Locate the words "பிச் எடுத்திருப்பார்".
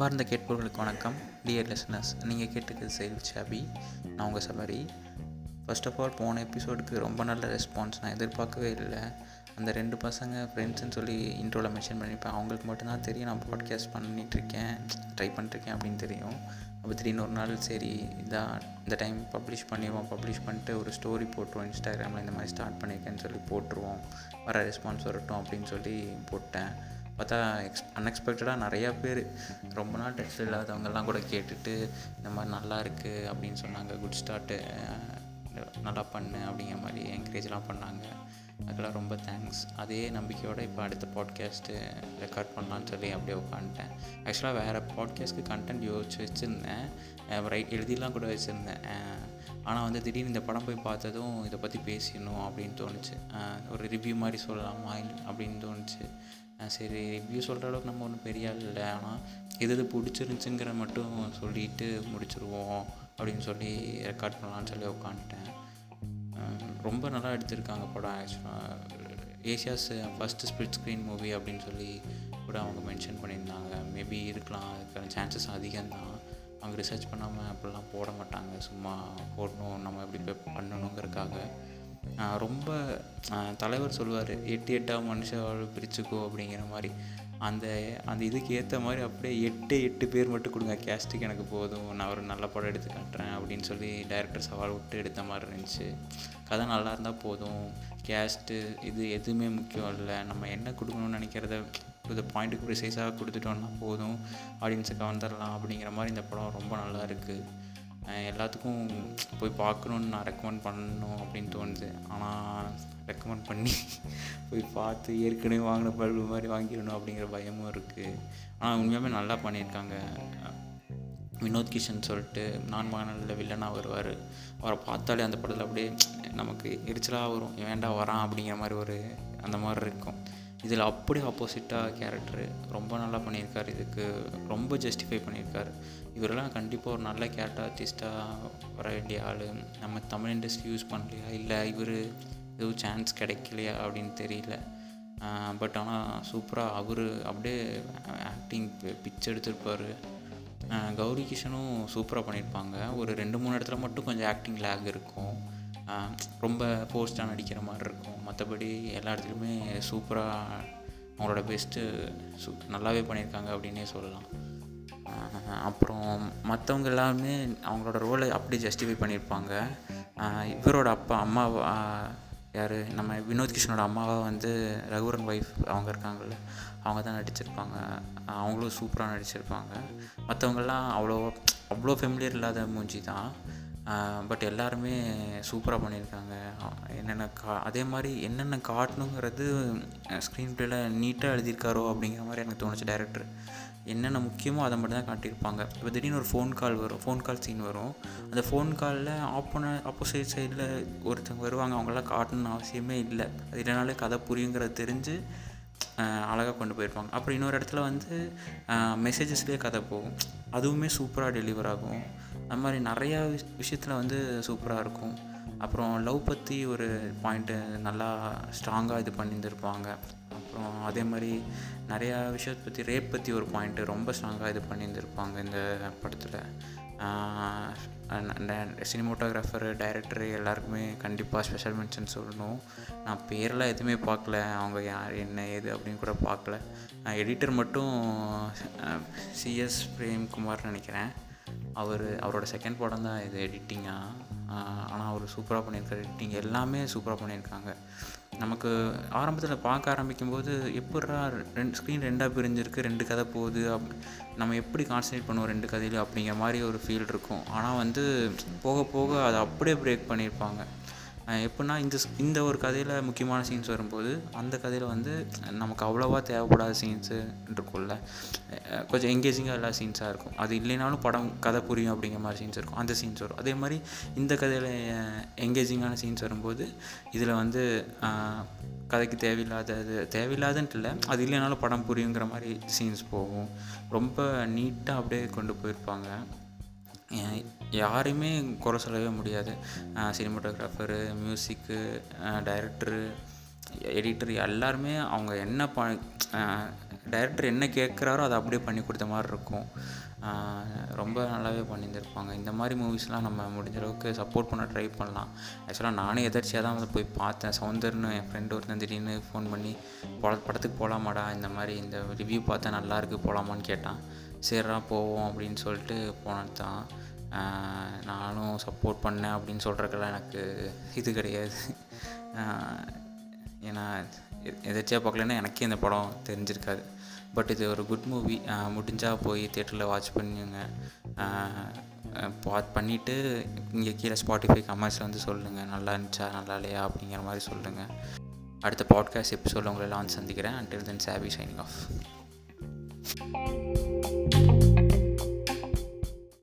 149.04-149.86